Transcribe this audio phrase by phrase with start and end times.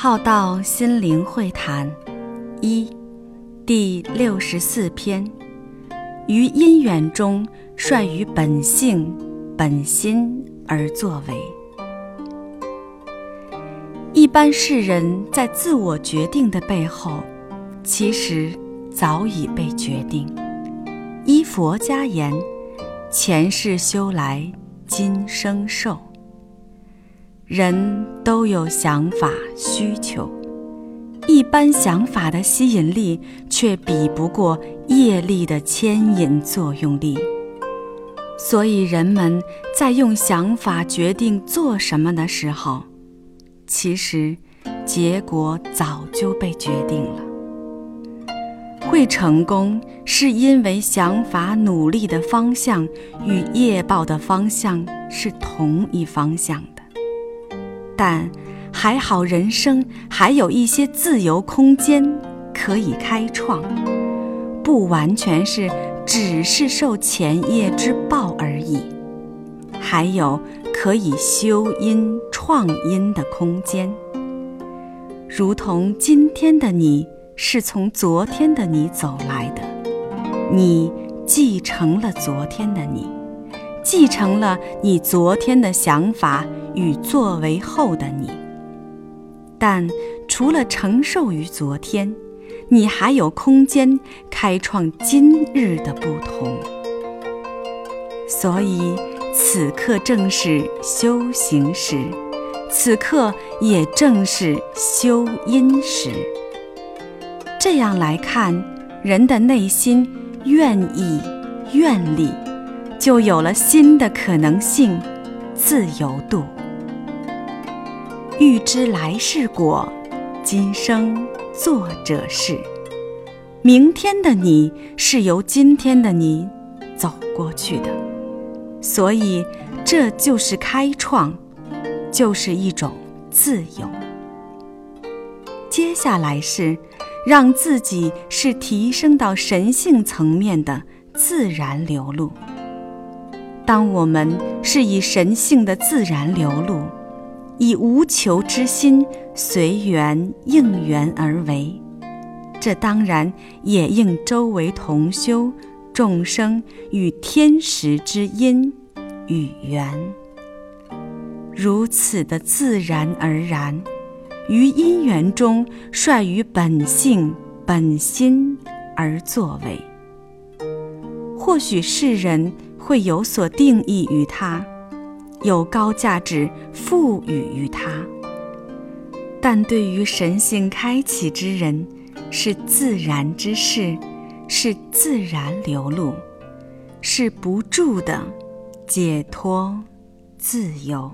[0.00, 1.90] 浩道心灵会谈
[2.60, 2.88] 一
[3.66, 5.28] 第六十四篇：
[6.28, 9.12] 于因缘中，率于本性
[9.56, 11.36] 本心而作为。
[14.12, 17.14] 一般世人在自我决定的背后，
[17.82, 18.56] 其实
[18.92, 20.32] 早已被决定。
[21.24, 22.32] 依佛家言，
[23.10, 24.48] 前世修来，
[24.86, 25.98] 今生受。
[27.48, 30.30] 人都有想法需求，
[31.26, 33.18] 一般想法的吸引力
[33.48, 37.18] 却比不过业力的牵引作用力。
[38.38, 39.42] 所以人们
[39.74, 42.82] 在用想法决定做什么的时候，
[43.66, 44.36] 其实
[44.84, 47.22] 结果早就被决定了。
[48.90, 52.86] 会成功，是因为想法努力的方向
[53.24, 56.62] 与业报的方向是同一方向。
[57.98, 58.30] 但
[58.72, 62.08] 还好，人生还有一些自由空间
[62.54, 63.60] 可以开创，
[64.62, 65.68] 不完全是
[66.06, 68.78] 只是受前业之报而已，
[69.80, 70.40] 还有
[70.72, 73.92] 可以修因创因的空间。
[75.28, 79.62] 如同今天的你是从昨天的你走来的，
[80.52, 80.92] 你
[81.26, 83.08] 继承了昨天的你，
[83.90, 86.44] 继承了你昨天的想法。
[86.74, 88.30] 与作为后的你，
[89.58, 89.88] 但
[90.28, 92.14] 除了承受于昨天，
[92.68, 93.98] 你还有空间
[94.30, 96.56] 开创今日的不同。
[98.28, 98.94] 所以，
[99.34, 101.96] 此刻正是修行时，
[102.70, 106.10] 此刻也正是修因时。
[107.58, 108.54] 这样来看，
[109.02, 110.08] 人的内心
[110.44, 111.20] 愿意、
[111.72, 112.30] 愿力，
[112.98, 115.00] 就有了新的可能性、
[115.54, 116.42] 自由度。
[118.40, 119.90] 欲知来世果，
[120.42, 122.58] 今生作者是。
[123.62, 126.48] 明天的你是由今天的你
[126.96, 127.90] 走过去的，
[128.80, 129.44] 所以
[129.84, 131.36] 这就是开创，
[132.10, 132.92] 就是一种
[133.30, 133.88] 自由。
[135.68, 136.76] 接下来是
[137.26, 140.82] 让自己是提升到神性层面的
[141.14, 142.32] 自然流露。
[143.68, 144.26] 当我们
[144.62, 146.80] 是以神性的自然流露。
[147.58, 151.78] 以无求之心随缘应缘而为，
[152.58, 153.30] 这当然
[153.62, 155.52] 也应周围同修
[155.92, 156.62] 众生
[156.92, 158.72] 与天时之因
[159.26, 159.92] 与缘，
[161.54, 163.78] 如此的自然而然，
[164.48, 167.34] 于因缘中率于本性
[167.66, 168.56] 本心
[168.96, 169.78] 而作为。
[171.36, 172.52] 或许世人
[172.88, 174.64] 会有所定义于他。
[175.42, 178.02] 有高价值赋予于他，
[179.42, 181.86] 但对于神性开启之人，
[182.30, 183.94] 是自然之事，
[184.48, 186.14] 是自然流露，
[187.02, 188.22] 是不住的
[188.86, 189.78] 解脱
[190.38, 191.12] 自由。